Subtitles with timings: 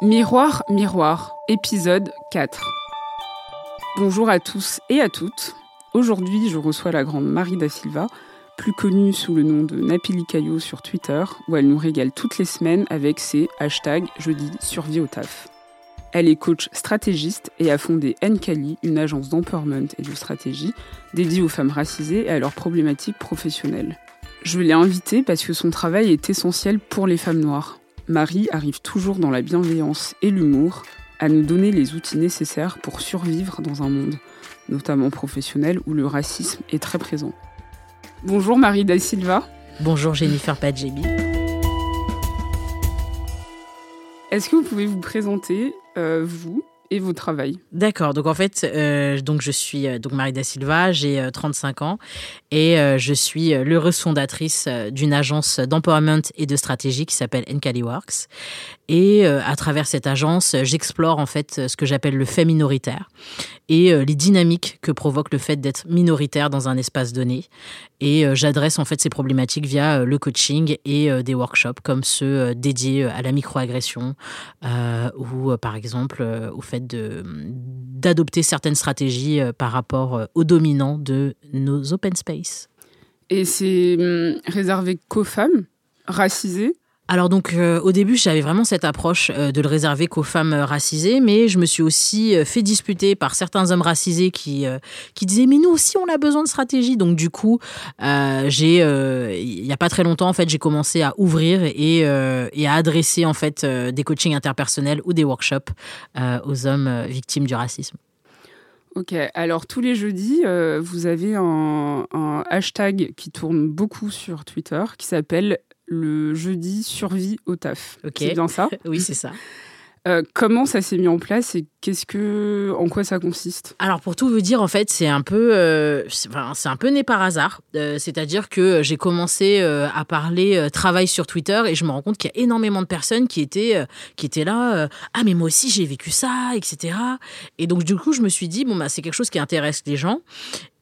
[0.00, 2.62] Miroir, miroir, épisode 4.
[3.96, 5.56] Bonjour à tous et à toutes.
[5.92, 8.06] Aujourd'hui, je reçois la grande Marie da Silva,
[8.56, 12.38] plus connue sous le nom de Napili Caillot sur Twitter, où elle nous régale toutes
[12.38, 15.48] les semaines avec ses hashtags jeudi survie au taf.
[16.12, 20.74] Elle est coach stratégiste et a fondé Nkali, une agence d'empowerment et de stratégie
[21.12, 23.98] dédiée aux femmes racisées et à leurs problématiques professionnelles.
[24.44, 27.80] Je l'ai invitée parce que son travail est essentiel pour les femmes noires.
[28.08, 30.82] Marie arrive toujours dans la bienveillance et l'humour
[31.18, 34.14] à nous donner les outils nécessaires pour survivre dans un monde,
[34.70, 37.32] notamment professionnel, où le racisme est très présent.
[38.24, 39.46] Bonjour Marie da Silva.
[39.80, 41.02] Bonjour Jennifer Padjebi.
[44.30, 48.64] Est-ce que vous pouvez vous présenter, euh, vous et vos travail D'accord, donc en fait,
[48.64, 51.98] euh, donc je suis euh, donc Marie da Silva, j'ai euh, 35 ans
[52.50, 57.14] et euh, je suis euh, l'heureuse fondatrice euh, d'une agence d'empowerment et de stratégie qui
[57.14, 58.28] s'appelle Nkali Works.
[58.88, 62.24] Et euh, à travers cette agence, euh, j'explore en fait euh, ce que j'appelle le
[62.24, 63.10] fait minoritaire
[63.68, 67.44] et euh, les dynamiques que provoque le fait d'être minoritaire dans un espace donné.
[68.00, 71.80] Et euh, j'adresse en fait ces problématiques via euh, le coaching et euh, des workshops
[71.82, 74.14] comme ceux euh, dédiés euh, à la microagression
[74.64, 77.22] euh, ou euh, par exemple euh, au fait de
[77.98, 82.68] d'adopter certaines stratégies euh, par rapport euh, aux dominants de nos open space.
[83.28, 85.64] Et c'est hum, réservé qu'aux femmes
[86.06, 86.76] racisées
[87.10, 90.52] Alors donc euh, au début j'avais vraiment cette approche euh, de le réserver qu'aux femmes
[90.52, 94.66] euh, racisées, mais je me suis aussi fait disputer par certains hommes racisés qui
[95.14, 96.98] qui disaient mais nous aussi on a besoin de stratégie.
[96.98, 97.58] Donc du coup
[97.98, 102.74] j'ai il y a pas très longtemps en fait j'ai commencé à ouvrir et à
[102.74, 105.72] adresser en fait des coachings interpersonnels ou des workshops
[106.44, 107.96] aux hommes victimes du racisme.
[108.94, 110.42] Ok, alors tous les jeudis,
[110.80, 117.56] vous avez un hashtag qui tourne beaucoup sur Twitter qui s'appelle le jeudi survie au
[117.56, 117.98] taf.
[118.16, 119.32] C'est bien ça Oui c'est ça.
[120.06, 123.74] Euh, Comment ça s'est mis en place et qu'est-ce que, en quoi ça consiste?
[123.78, 126.88] Alors pour tout vous dire, en fait, c'est un peu, euh, c'est enfin, un peu
[126.88, 127.60] né par hasard.
[127.74, 132.16] Euh, C'est-à-dire que j'ai commencé à parler travail sur Twitter et je me rends compte
[132.16, 134.88] qu'il y a énormément de personnes qui étaient, qui étaient là.
[135.14, 136.96] ah mais moi aussi j'ai vécu ça, etc.
[137.58, 139.82] Et donc du coup, je me suis dit bon bah c'est quelque chose qui intéresse
[139.86, 140.20] les gens.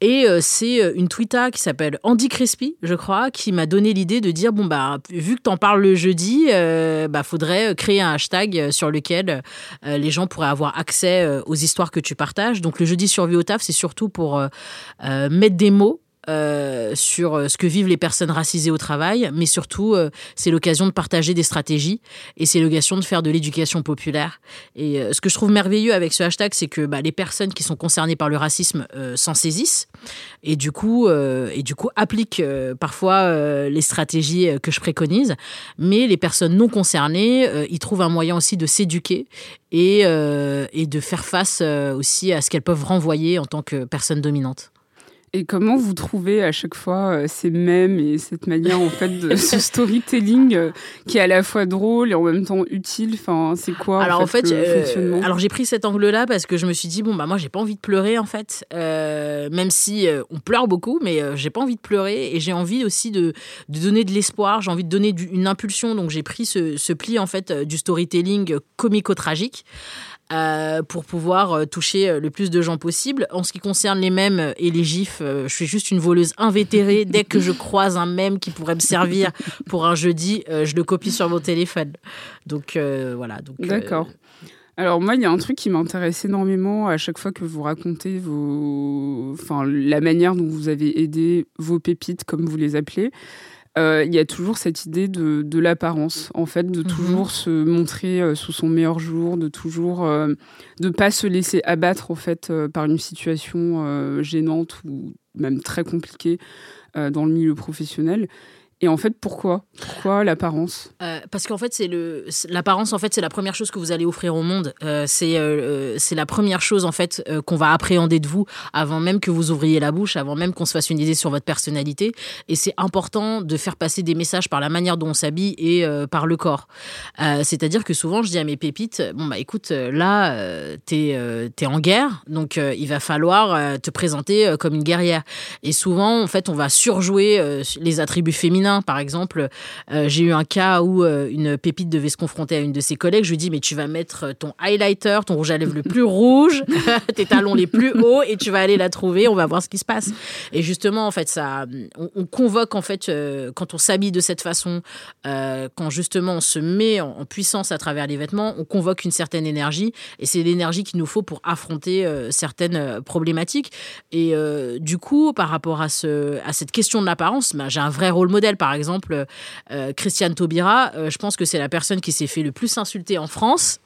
[0.03, 3.95] Et euh, c'est euh, une Twitter qui s'appelle Andy Crespi, je crois, qui m'a donné
[3.95, 8.03] l'idée de dire bon bah vu que t'en parles le jeudi, euh, bah faudrait créer
[8.03, 9.43] un hashtag sur lequel
[9.85, 12.61] les gens pourraient avoir accès aux histoires que tu partages.
[12.61, 14.41] Donc le jeudi survie au taf, c'est surtout pour
[15.03, 16.01] mettre des mots.
[16.29, 20.51] Euh, sur euh, ce que vivent les personnes racisées au travail, mais surtout euh, c'est
[20.51, 22.01] l'occasion de partager des stratégies
[22.37, 24.41] et c'est l'occasion de faire de l'éducation populaire.
[24.75, 27.53] Et euh, ce que je trouve merveilleux avec ce hashtag, c'est que bah, les personnes
[27.53, 29.89] qui sont concernées par le racisme euh, s'en saisissent
[30.43, 32.43] et du coup, et du coup appliquent
[32.79, 35.35] parfois les stratégies que je préconise,
[35.79, 39.27] mais les personnes non concernées, ils trouvent un moyen aussi de s'éduquer
[39.73, 44.21] et, et de faire face aussi à ce qu'elles peuvent renvoyer en tant que personnes
[44.21, 44.71] dominantes.
[45.33, 49.09] Et comment vous trouvez à chaque fois euh, ces mèmes et cette manière en fait
[49.19, 50.71] de ce storytelling euh,
[51.07, 53.11] qui est à la fois drôle et en même temps utile?
[53.15, 55.21] Enfin, c'est quoi alors en fait, le euh, fonctionnement?
[55.23, 57.49] alors j'ai pris cet angle-là parce que je me suis dit bon bah moi j'ai
[57.51, 61.51] pas envie de pleurer en fait, Euh, même si euh, on pleure beaucoup, mais j'ai
[61.51, 63.33] pas envie de pleurer et j'ai envie aussi de,
[63.69, 66.77] de donner de l'espoir, j'ai envie de donner du- une impulsion, donc j'ai pris ce,
[66.79, 69.65] ce pli en fait du storytelling comico-tragique.
[70.33, 73.29] Euh, pour pouvoir euh, toucher euh, le plus de gens possible.
[73.31, 77.05] En ce qui concerne les mèmes et les gifs, je suis juste une voleuse invétérée.
[77.05, 79.31] Dès que je croise un mème qui pourrait me servir
[79.67, 81.93] pour un jeudi, je le copie sur mon téléphone.
[82.47, 83.39] Donc voilà.
[83.59, 84.09] D'accord.
[84.77, 87.63] Alors moi, il y a un truc qui m'intéresse énormément à chaque fois que vous
[87.63, 93.11] racontez vos, enfin la manière dont vous avez aidé vos pépites, comme vous les appelez.
[93.79, 96.85] Euh, Il y a toujours cette idée de, de l'apparence, en fait, de Mhm.
[96.87, 100.33] toujours se montrer euh, sous son meilleur jour, de toujours euh,
[100.81, 106.39] de pas se laisser abattre en fait par une situation gênante ou même très compliquée
[106.95, 108.29] dans le milieu professionnel.
[108.83, 109.65] Et en fait, pourquoi?
[109.81, 110.91] Pourquoi l'apparence?
[111.01, 112.93] Euh, Parce qu'en fait, c'est le l'apparence.
[112.93, 114.75] En fait, c'est la première chose que vous allez offrir au monde.
[114.85, 118.45] Euh, c'est euh, c'est la première chose en fait qu'on va appréhender de vous
[118.75, 121.31] avant même que vous ouvriez la bouche, avant même qu'on se fasse une idée sur
[121.31, 122.13] votre personnalité.
[122.49, 125.87] Et c'est important de faire passer des messages par la manière dont on s'habille et
[126.11, 126.69] par le corps.
[127.19, 130.37] C'est-à-dire que souvent, je dis à mes pépites bon bah écoute, là,
[130.85, 131.19] t'es
[131.59, 135.23] es en guerre, donc il va falloir te présenter comme une guerrière.
[135.63, 139.49] Et souvent, en fait, on va surjouer les attributs féminins par exemple,
[139.91, 142.81] euh, j'ai eu un cas où euh, une pépite devait se confronter à une de
[142.81, 143.25] ses collègues.
[143.25, 146.03] Je lui dis, mais tu vas mettre ton highlighter, ton rouge à lèvres le plus
[146.03, 146.63] rouge,
[147.15, 149.29] tes talons les plus hauts, et tu vas aller la trouver.
[149.29, 150.11] On va voir ce qui se passe.
[150.53, 151.67] Et justement, en fait, ça,
[151.97, 154.83] on, convoque en fait euh, quand on s'habille de cette façon,
[155.25, 159.47] quand justement on se met en, puissance à travers les vêtements, on convoque une certaine
[159.47, 163.73] énergie, et c'est l'énergie qu'il nous faut pour affronter certaines problématiques.
[164.13, 164.35] Et
[164.81, 168.11] du coup, par rapport à ce, à cette question de l'apparence, bah, j'ai un vrai
[168.11, 169.27] rôle modèle par exemple,
[169.71, 172.79] euh, Christiane Taubira, euh, je pense que c'est la personne qui s'est fait le plus
[172.79, 173.81] insulter en France.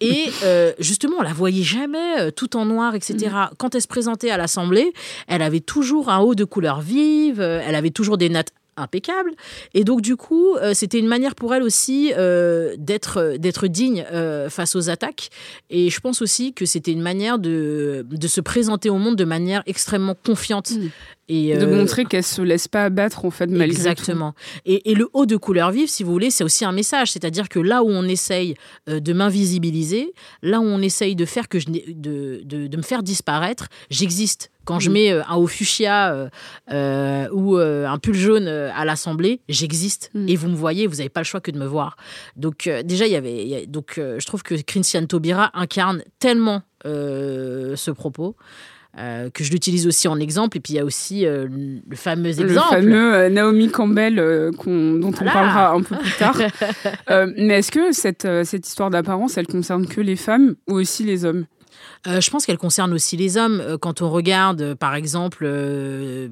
[0.00, 3.14] Et euh, justement, on la voyait jamais tout en noir, etc.
[3.30, 3.54] Mm.
[3.56, 4.92] Quand elle se présentait à l'Assemblée,
[5.26, 9.32] elle avait toujours un haut de couleur vive, elle avait toujours des nattes impeccable.
[9.74, 13.66] Et donc, du coup, euh, c'était une manière pour elle aussi euh, d'être, euh, d'être
[13.66, 14.04] digne
[14.48, 15.30] face aux attaques.
[15.70, 19.24] Et je pense aussi que c'était une manière de, de se présenter au monde de
[19.24, 20.70] manière extrêmement confiante.
[20.70, 20.88] Mmh.
[21.28, 24.34] Et de montrer qu'elle se laisse pas abattre en fait malgré exactement
[24.64, 27.48] Et, et, le haut de couleur vive si vous voulez c'est aussi un message c'est-à-dire
[27.48, 28.54] que là où on essaye
[28.86, 33.02] de m'invisibiliser là où on essaye de faire que je de, de, de me faire
[33.02, 34.92] disparaître j'existe quand je mm.
[34.92, 36.28] mets euh, un haut fuchsia euh,
[36.70, 40.28] euh, ou un pull jaune à l'Assemblée, j'existe mm.
[40.28, 41.96] et vous me voyez, vous n'avez pas le choix que de me voir.
[42.36, 48.36] Donc déjà, il y avait, donc je trouve que Christian Taubira incarne tellement ce propos.
[48.96, 50.56] Que je l'utilise aussi en exemple.
[50.56, 52.52] Et puis il y a aussi le fameux exemple.
[52.52, 56.36] Le fameux Naomi Campbell dont on parlera un peu plus tard.
[57.36, 61.24] mais est-ce que cette, cette histoire d'apparence, elle concerne que les femmes ou aussi les
[61.24, 61.46] hommes?
[62.06, 63.60] Euh, je pense qu'elle concerne aussi les hommes.
[63.60, 66.28] Euh, quand on regarde, euh, par exemple, je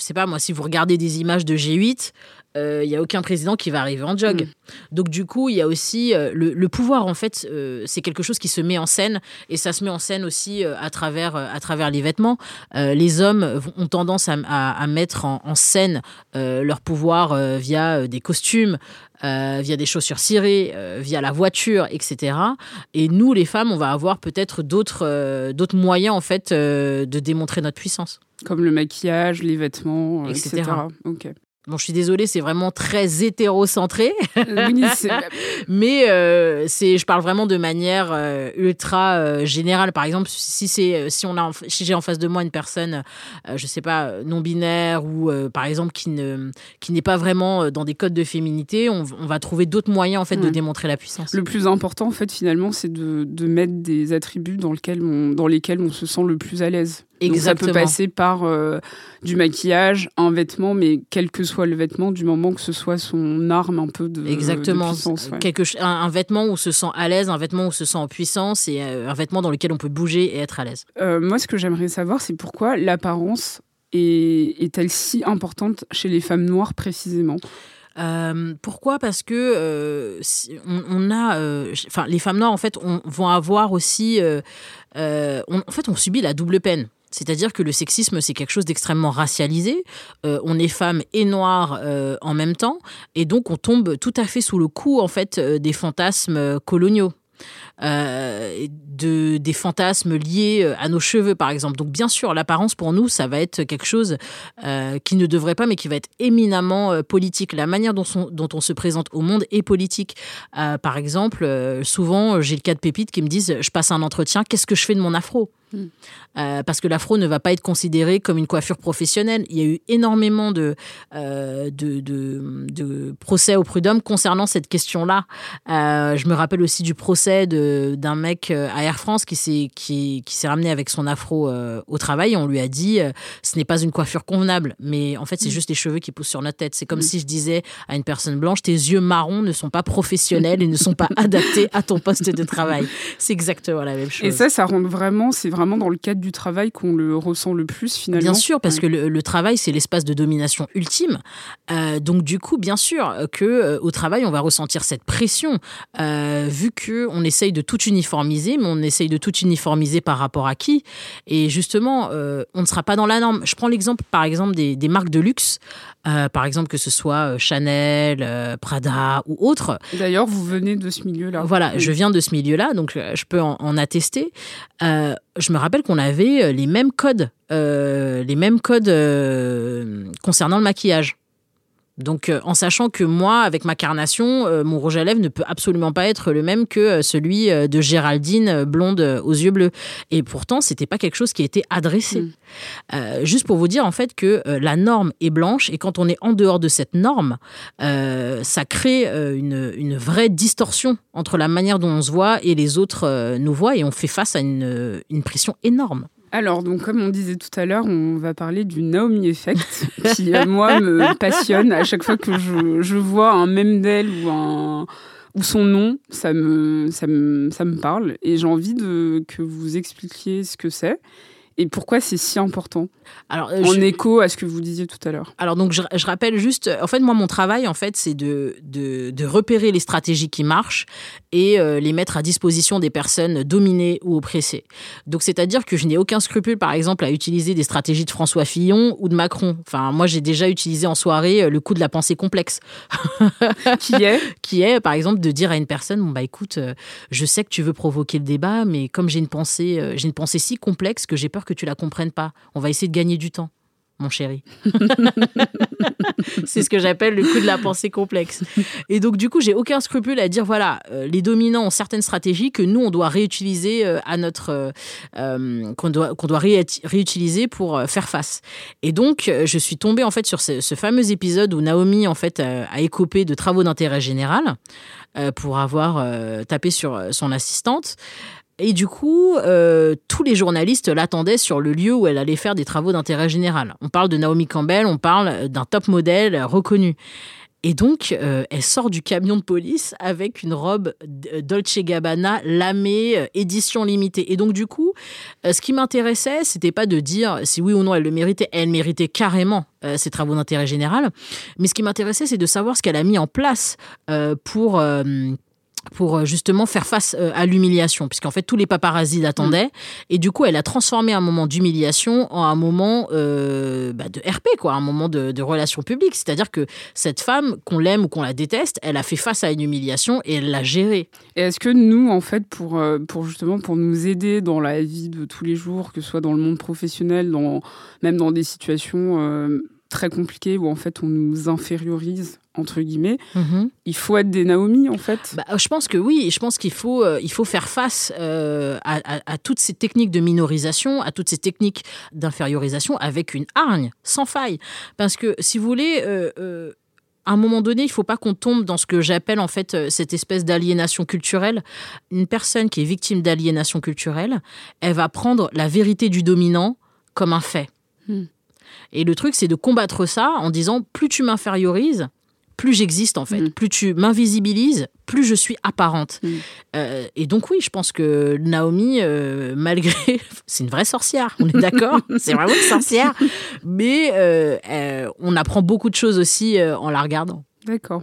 [0.00, 2.12] sais pas moi, si vous regardez des images de G8,
[2.54, 4.42] il n'y a aucun président qui va arriver en jog.
[4.42, 4.46] Mm.
[4.92, 7.48] Donc du coup, il y a aussi le, pouvoir, en fait,
[7.86, 10.64] c'est quelque chose qui se met en scène et ça se met en scène aussi
[10.64, 12.38] à, travers, à travers les vêtements.
[12.74, 16.02] les hommes ont tendance à, mettre en, en scène
[16.34, 18.78] leur pouvoir via des costumes,
[19.24, 22.36] euh, via des chaussures cirées, euh, via la voiture, etc.
[22.92, 27.20] Et nous, les femmes, on va avoir peut-être d'autres euh, d'autres moyens en fait de
[27.20, 28.18] démontrer notre puissance.
[28.44, 30.64] Comme le maquillage, les vêtements, etc.
[31.68, 34.12] Bon, je suis désolée, c'est vraiment très hétérocentré.
[35.68, 39.92] mais euh, c'est, je parle vraiment de manière euh, ultra euh, générale.
[39.92, 43.04] Par exemple, si c'est, si on a, si j'ai en face de moi une personne,
[43.54, 46.50] je sais pas, non binaire ou par exemple qui ne,
[46.80, 50.24] qui n'est pas vraiment dans des codes de féminité, on, va trouver d'autres moyens en
[50.24, 51.32] fait de démontrer la puissance.
[51.32, 55.30] Le plus important, en fait, finalement, c'est de, de mettre des attributs dans lesquels on,
[55.30, 57.04] dans lesquels on se sent le plus à l'aise.
[57.26, 57.68] Exactement.
[57.68, 58.78] ça peut passer par euh,
[59.22, 62.98] du maquillage, un vêtement, mais quel que soit le vêtement, du moment que ce soit
[62.98, 64.88] son arme un peu de, Exactement.
[64.88, 65.30] puissance.
[65.40, 67.98] Quelque, un, vêtement où on se sent à l'aise, un vêtement où on se sent
[67.98, 70.84] en puissance et euh, un vêtement dans lequel on peut bouger et être à l'aise.
[71.00, 73.60] Euh, moi, ce que j'aimerais savoir, c'est pourquoi l'apparence
[73.92, 77.36] est-elle si importante chez les femmes noires précisément?
[78.62, 78.98] Pourquoi?
[78.98, 80.18] Parce que
[80.66, 81.38] on, a,
[81.86, 84.18] enfin, les femmes noires en fait on, vont avoir aussi,
[84.96, 86.88] en fait, on subit la double peine.
[87.12, 89.84] C'est-à-dire que le sexisme, c'est quelque chose d'extrêmement racialisé.
[90.26, 92.78] Euh, on est femme et noire euh, en même temps,
[93.14, 96.58] et donc on tombe tout à fait sous le coup en fait euh, des fantasmes
[96.60, 97.12] coloniaux.
[97.82, 101.76] De, des fantasmes liés à nos cheveux, par exemple.
[101.76, 104.16] Donc, bien sûr, l'apparence pour nous, ça va être quelque chose
[105.04, 107.52] qui ne devrait pas, mais qui va être éminemment politique.
[107.52, 110.16] La manière dont, dont, on se présente au monde est politique.
[110.52, 114.44] par exemple, souvent, j'ai le cas de pépites qui me disent Je passe un entretien,
[114.44, 115.50] qu'est-ce que je fais de mon afro?
[115.72, 115.86] Hmm.
[116.38, 119.44] Euh, parce que l'afro ne va pas être considéré comme une coiffure professionnelle.
[119.48, 120.74] Il y a eu énormément de,
[121.14, 125.26] euh, de, de, procès au prud'homme concernant cette question-là.
[125.70, 127.46] Euh, je me rappelle aussi du procès
[127.96, 131.50] d'un mec à Air France qui s'est qui, qui ramené avec son afro
[131.86, 132.36] au travail.
[132.36, 132.98] on lui a dit
[133.42, 135.52] ce n'est pas une coiffure convenable, mais en fait c'est hmm.
[135.52, 136.74] juste les cheveux qui poussent sur notre tête.
[136.74, 137.02] C'est comme hmm.
[137.02, 140.66] si je disais à une personne blanche tes yeux marrons ne sont pas professionnels et
[140.66, 142.86] ne sont pas adaptés à ton poste de travail.
[143.18, 144.26] C'est exactement la même chose.
[144.26, 147.54] Et ça, ça rend vraiment, c'est vraiment dans le cadre du travail qu'on le ressent
[147.54, 148.22] le plus finalement.
[148.22, 151.18] Bien sûr, parce que le, travail, c'est l'espace de domination ultime.
[151.70, 155.58] Euh, donc du coup, bien sûr que euh, au travail, on va ressentir cette pression,
[156.00, 160.00] euh, vu que on essaye essaye de tout uniformiser, mais on essaye de tout uniformiser
[160.00, 160.84] par rapport à qui
[161.26, 163.42] Et justement, euh, on ne sera pas dans la norme.
[163.44, 165.58] Je prends l'exemple, par exemple, des, des marques de luxe,
[166.06, 169.78] euh, par exemple que ce soit euh, Chanel, Prada ou autres.
[169.98, 171.42] D'ailleurs, vous venez de ce milieu-là.
[171.44, 171.80] Voilà, Oui.
[171.80, 174.32] je viens de ce milieu-là, donc je peux en, en attester.
[174.82, 178.90] Euh, je me rappelle qu'on avait les mêmes codes, les mêmes codes
[180.22, 181.16] concernant le maquillage.
[182.02, 185.28] Donc, euh, en sachant que moi, avec ma carnation, euh, mon rouge à lèvres ne
[185.28, 189.70] peut absolument pas être le même que euh, celui de Géraldine, blonde aux yeux bleus.
[190.10, 192.22] Et pourtant, c'était pas quelque chose qui était adressé.
[192.22, 192.32] Mm.
[192.94, 196.08] Euh, juste pour vous dire, en fait, que la norme est blanche et quand on
[196.08, 197.38] est en dehors de cette norme,
[197.78, 202.78] ça crée une, une vraie distorsion entre la manière dont on se voit et les
[202.78, 206.06] autres nous voient et on fait face à une, une pression énorme.
[206.34, 210.34] Alors, donc, comme on disait tout à l'heure, on va parler du Naomi Effect, qui,
[210.34, 211.72] euh, moi, me passionne.
[211.72, 214.86] À chaque fois que je, vois un mème d'elle ou,
[215.34, 218.16] ou son nom, ça me, ça, me, ça me parle.
[218.22, 220.98] Et j'ai envie de, que vous expliquiez ce que c'est
[221.58, 222.88] et pourquoi c'est si important,
[223.28, 225.34] Alors, euh, en je- écho à ce que vous disiez tout à l'heure.
[225.38, 228.56] Alors donc je, je rappelle juste, en fait moi mon travail en fait c'est de,
[228.62, 230.86] de, de repérer les stratégies qui marchent
[231.32, 234.64] et euh, les mettre à disposition des personnes dominées ou oppressées.
[235.06, 238.44] Donc c'est-à-dire que je n'ai aucun scrupule par exemple à utiliser des stratégies de François
[238.44, 239.56] Fillon ou de Macron.
[239.66, 242.60] Enfin moi j'ai déjà utilisé en soirée euh, le coup de la pensée complexe
[243.78, 244.20] Qui est?
[244.42, 246.58] Qui est par exemple de dire à une personne bon bah écoute
[247.10, 250.12] je sais que tu veux provoquer le débat mais comme j'ai une pensée j'ai une
[250.14, 252.32] pensée si complexe que j'ai peur que tu la comprennes pas.
[252.54, 253.50] On va essayer de gagner du temps
[253.98, 254.42] mon chéri.
[256.44, 258.42] C'est ce que j'appelle le coup de la pensée complexe.
[258.88, 262.02] Et donc du coup j'ai aucun scrupule à dire voilà euh, les dominants ont certaines
[262.02, 264.72] stratégies que nous on doit réutiliser euh, à notre
[265.16, 268.40] euh, qu'on doit qu'on doit ré- réutiliser pour faire face.
[268.82, 272.14] Et donc je suis tombée en fait sur ce, ce fameux épisode où Naomi en
[272.14, 274.56] fait a écopé de travaux d'intérêt général
[275.36, 276.04] pour avoir
[276.46, 277.96] tapé sur son assistante.
[278.64, 282.54] Et du coup, euh, tous les journalistes l'attendaient sur le lieu où elle allait faire
[282.54, 283.74] des travaux d'intérêt général.
[283.80, 286.94] On parle de Naomi Campbell, on parle d'un top modèle reconnu.
[287.64, 292.40] Et donc, euh, elle sort du camion de police avec une robe d- Dolce Gabbana
[292.44, 294.32] lamée, euh, édition limitée.
[294.32, 294.92] Et donc, du coup,
[295.46, 298.48] euh, ce qui m'intéressait, c'était pas de dire si oui ou non elle le méritait.
[298.52, 301.10] Elle méritait carrément euh, ses travaux d'intérêt général.
[301.58, 303.76] Mais ce qui m'intéressait, c'est de savoir ce qu'elle a mis en place
[304.10, 304.80] euh, pour.
[305.94, 309.70] Pour euh, justement faire face euh, à l'humiliation, puisqu'en fait tous les paparazzis l'attendaient,
[310.10, 314.20] et du coup elle a transformé un moment d'humiliation en un moment euh, bah, de
[314.20, 316.14] RP, quoi, un moment de, de relation publique.
[316.14, 319.50] C'est-à-dire que cette femme, qu'on l'aime ou qu'on la déteste, elle a fait face à
[319.50, 321.08] une humiliation et elle l'a gérée.
[321.36, 325.08] Et est-ce que nous, en fait, pour, pour justement pour nous aider dans la vie
[325.08, 327.60] de tous les jours, que ce soit dans le monde professionnel, dans,
[328.02, 333.16] même dans des situations euh, très compliquées où en fait on nous infériorise entre guillemets,
[333.86, 335.34] il faut être des Naomi en fait.
[335.36, 338.78] Bah, je pense que oui, je pense qu'il faut, euh, il faut faire face euh,
[338.84, 341.82] à, à- à toutes ces techniques de minorisation, à toutes ces techniques
[342.12, 344.58] d'infériorisation avec une hargne, sans faille.
[344.98, 346.72] Parce que si vous voulez, euh,
[347.24, 349.88] à un moment donné, il faut pas qu'on tombe dans ce que j'appelle en fait
[349.88, 351.62] cette espèce d'aliénation culturelle.
[352.10, 354.42] Une personne qui est victime d'aliénation culturelle,
[354.80, 356.76] elle va prendre la vérité du dominant
[357.14, 357.68] comme un fait.
[358.08, 358.24] Hmm.
[358.92, 362.08] Et le truc, c'est de combattre ça en disant plus tu m'infériorises,
[362.56, 363.50] plus j'existe en fait, Mm.
[363.50, 366.20] plus tu m'invisibilises, plus je suis apparente.
[366.22, 366.28] Mm.
[366.76, 371.48] Euh, et donc oui, je pense que Naomi, euh, malgré, c'est une vraie sorcière, on
[371.48, 373.14] est d'accord, c'est vraiment une sorcière,
[373.64, 377.44] mais euh, on apprend beaucoup de choses aussi en la regardant.
[377.66, 378.02] D'accord.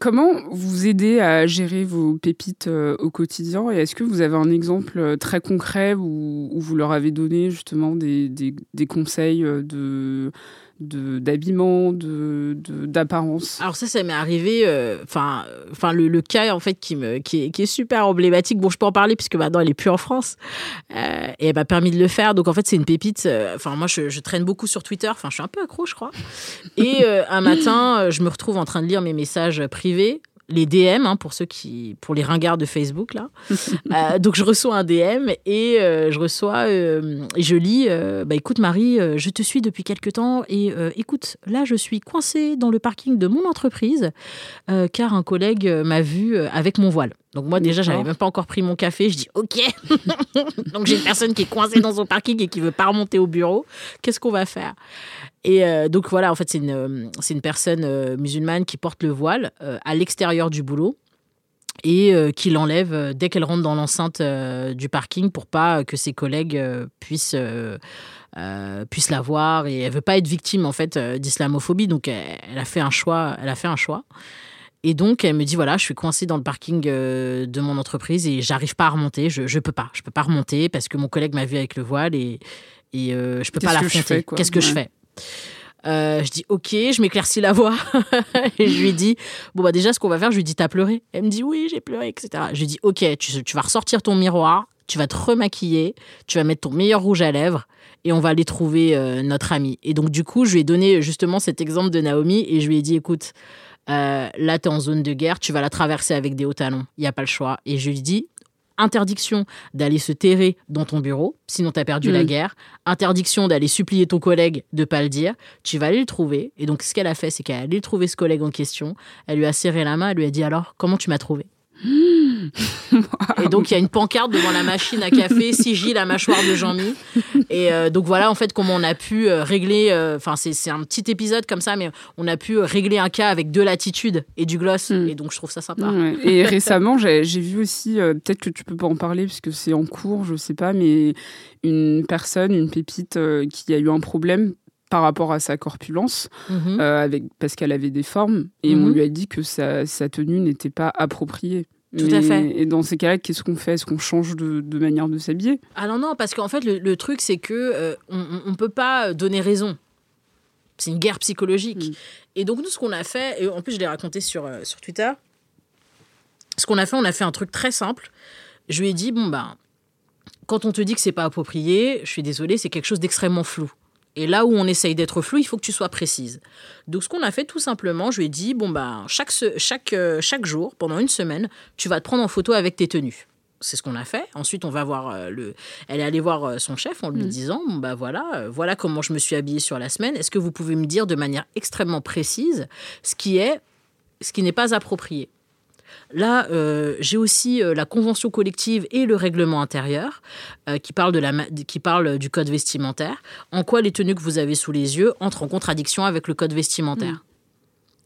[0.00, 4.36] Comment vous aidez à gérer vos pépites euh, au quotidien et est-ce que vous avez
[4.36, 8.56] un exemple euh, très concret où, vous leur avez donné justement des, des-
[8.86, 10.32] conseils euh, de-
[10.88, 14.62] d'habillement, de, d'apparence Alors ça, ça m'est arrivé.
[14.66, 18.06] euh, Enfin, enfin le, le cas en fait qui me qui est, qui est super
[18.06, 18.58] emblématique.
[18.58, 20.36] Bon, je peux en parler puisque maintenant elle est plus en France
[20.94, 22.34] Euh, et elle m'a permis de le faire.
[22.34, 23.24] Donc en fait, c'est une pépite.
[23.26, 25.08] euh, Enfin, moi, je, je traîne beaucoup sur Twitter.
[25.08, 26.10] Enfin, je suis un peu accro, je crois.
[26.76, 30.20] Et un matin, je me retrouve en train de lire mes messages privés.
[30.48, 33.28] Les DM, hein, pour ceux qui, pour les ringards de Facebook là.
[33.92, 37.88] Euh, donc je reçois un DM et euh, je reçois euh, et je lis.
[38.24, 42.56] bah écoute Marie, je te suis depuis quelque temps et écoute, là je suis coincée
[42.56, 44.10] dans le parking de mon entreprise
[44.92, 47.12] car un collègue m'a vu avec mon voile.
[47.34, 49.08] Donc moi déjà j'avais même pas encore pris mon café.
[49.08, 49.58] Je dis ok.
[50.72, 53.18] donc j'ai une personne qui est coincée dans son parking et qui veut pas remonter
[53.18, 53.64] au bureau.
[54.02, 54.74] Qu'est-ce qu'on va faire?
[55.44, 58.76] Et euh, donc voilà, en fait c'est une euh, c'est une personne euh, musulmane qui
[58.76, 60.96] porte le voile euh, à l'extérieur du boulot
[61.84, 66.62] et qui l'enlève dès qu'elle rentre dans l'enceinte du parking pour pas que ses collègues
[67.00, 67.34] puissent
[68.90, 72.58] puissent la voir et elle veut pas être victime en fait d'islamophobie donc elle, elle
[72.58, 74.04] a fait un choix elle a fait un choix
[74.84, 77.78] Et donc, elle me dit voilà, je suis coincée dans le parking euh, de mon
[77.78, 79.30] entreprise et j'arrive pas à remonter.
[79.30, 79.90] Je, je peux pas.
[79.92, 82.40] Je peux pas remonter parce que mon collègue m'a vu avec le voile et,
[82.92, 84.24] et euh, je peux pas l'affronter.
[84.36, 84.90] Qu'est-ce que je fais?
[85.84, 87.74] Euh, je dis ok, je m'éclaircis la voix
[88.58, 89.16] et je lui dis
[89.56, 91.02] bon bah déjà ce qu'on va faire, je lui dis t'as pleuré?
[91.12, 92.44] Elle me dit oui j'ai pleuré etc.
[92.52, 95.96] Je lui dis ok tu, tu vas ressortir ton miroir, tu vas te remaquiller,
[96.28, 97.66] tu vas mettre ton meilleur rouge à lèvres
[98.04, 99.80] et on va aller trouver euh, notre ami.
[99.82, 102.68] Et donc du coup je lui ai donné justement cet exemple de Naomi et je
[102.68, 103.32] lui ai dit écoute
[103.90, 106.86] euh, là t'es en zone de guerre, tu vas la traverser avec des hauts talons,
[106.98, 107.58] il y a pas le choix.
[107.66, 108.28] Et je lui dis
[108.78, 112.12] interdiction d'aller se terrer dans ton bureau, sinon tu as perdu Mm.
[112.12, 112.54] la guerre.
[112.86, 115.34] Interdiction d'aller supplier ton collègue de pas le dire.
[115.62, 116.52] Tu vas aller le trouver.
[116.56, 118.94] Et donc, ce qu'elle a fait, c'est qu'elle est allée trouver ce collègue en question.
[119.26, 120.10] Elle lui a serré la main.
[120.10, 121.46] Elle lui a dit Alors, comment tu m'as trouvé?
[123.42, 126.38] Et donc, il y a une pancarte devant la machine à café, sigile la mâchoire
[126.48, 126.94] de Jean-Mi.
[127.50, 129.88] Et euh, donc, voilà, en fait, comment on a pu euh, régler.
[129.90, 133.08] euh, Enfin, c'est c'est un petit épisode comme ça, mais on a pu régler un
[133.08, 134.90] cas avec de l'attitude et du gloss.
[134.90, 135.08] Mm.
[135.08, 135.88] Et donc, je trouve ça sympa.
[135.88, 136.16] Ouais.
[136.24, 139.72] Et récemment, j'ai vu aussi, euh, peut-être que tu peux pas en parler puisque c'est
[139.72, 141.14] en cours, je sais pas, mais
[141.64, 144.54] une personne, une pépite euh, qui a eu un problème
[144.92, 146.78] par rapport à sa corpulence, Mhm.
[146.80, 148.92] euh, avec, parce qu'elle avait des formes, et on Mhm.
[148.92, 151.66] lui a dit que sa, sa tenue n'était pas appropriée.
[151.96, 152.52] Tout à fait.
[152.60, 153.72] Et dans ces cas-là, qu'est-ce qu'on fait?
[153.74, 155.60] Est-ce qu'on change de, de manière de s'habiller?
[155.76, 158.68] Ah non, non, parce qu'en fait, le, le truc, c'est que euh, on, on peut
[158.68, 159.78] pas donner raison.
[160.76, 161.88] C'est une guerre psychologique.
[161.90, 161.92] Mm.
[162.36, 164.60] Et donc, nous, ce qu'on a fait, et en plus, je l'ai raconté sur, euh,
[164.64, 165.10] sur Twitter,
[166.58, 168.10] ce qu'on a fait, on a fait un truc très simple.
[168.68, 169.54] Je lui ai dit, bon, ben,
[170.46, 173.44] quand on te dit que c'est pas approprié, je suis désolée, c'est quelque chose d'extrêmement
[173.44, 173.70] flou.
[174.16, 176.40] Et là où on essaye d'être flou, il faut que tu sois précise.
[176.86, 179.92] Donc, ce qu'on a fait, tout simplement, je lui ai dit, bon, ben, chaque, chaque,
[179.94, 183.26] euh, chaque jour, pendant une semaine, tu vas te prendre en photo avec tes tenues.
[183.60, 184.24] C'est ce qu'on a fait.
[184.34, 185.54] Ensuite, on va voir euh, le.
[185.88, 187.28] Elle est allée voir euh, son chef en lui Mm.
[187.28, 190.16] disant bon, bah voilà, voilà comment je me suis habillée sur la semaine.
[190.16, 192.66] Est-ce que vous pouvez me dire de manière extrêmement précise
[193.04, 193.60] ce qui est,
[194.20, 195.28] ce qui n'est pas approprié?
[196.12, 200.22] Là, euh, j'ai aussi euh, la convention collective et le règlement intérieur
[200.68, 201.32] euh, qui parle de la
[201.66, 203.22] qui parle du code vestimentaire.
[203.50, 206.34] En quoi les tenues que vous avez sous les yeux entrent en contradiction avec le
[206.34, 207.24] code vestimentaire?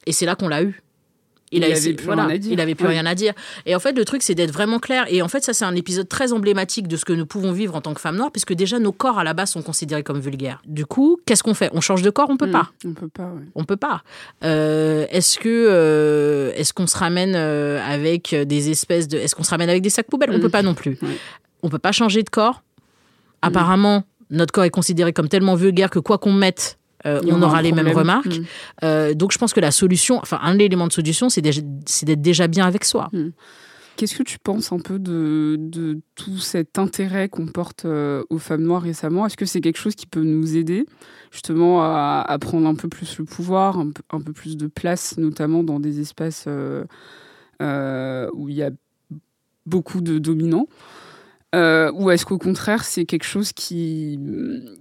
[0.07, 0.83] Et c'est là qu'on l'a eu.
[1.53, 2.53] Il a avait essayé- plus voilà, rien à dire.
[2.53, 2.93] Il avait plus Ouais.
[2.93, 3.33] rien à dire.
[3.67, 5.05] Et en fait, le truc, c'est d'être vraiment clair.
[5.09, 7.75] Et en fait, ça, c'est un épisode très emblématique de ce que nous pouvons vivre
[7.77, 10.19] en tant que femmes noires, puisque déjà, nos corps, à la base, sont considérés comme
[10.19, 10.61] vulgaires.
[10.67, 11.71] Du coup, qu'est-ce qu'on fait?
[11.73, 12.53] On change de corps On peut Mm.
[12.53, 12.71] pas.
[12.85, 13.43] On peut pas, ouais.
[13.55, 14.03] On peut pas.
[14.45, 19.45] Euh, est-ce que euh, est-ce qu'on se ramène euh, avec des espèces de est-ce qu'on
[19.45, 20.31] se ramène avec des sacs poubelles?
[20.33, 20.43] On Mm.
[20.43, 20.99] peut pas non plus.
[21.03, 21.17] Ouais.
[21.63, 22.63] On peut pas changer de corps.
[23.43, 27.63] Apparemment, notre corps est considéré comme tellement vulgaire que quoi qu'on mette, euh, on aura
[27.63, 28.39] les mêmes remarques.
[28.39, 28.45] Mm.
[28.85, 32.49] Euh, donc je pense que la solution, enfin un élément de solution, c'est d'être déjà
[32.49, 33.11] bien avec soi.
[33.97, 38.39] Qu'est-ce que tu penses un peu de, de tout cet intérêt qu'on porte euh, aux
[38.39, 39.25] femmes noires récemment?
[39.25, 40.85] Est-ce que c'est quelque chose qui peut nous aider
[41.31, 44.67] justement à, à prendre un peu plus le pouvoir, un peu, un peu plus de
[44.67, 48.71] place, notamment dans des espaces où il y a
[49.65, 50.69] beaucoup de dominants?
[51.57, 54.19] Euh, Ou est-ce qu'au contraire, c'est quelque chose qui,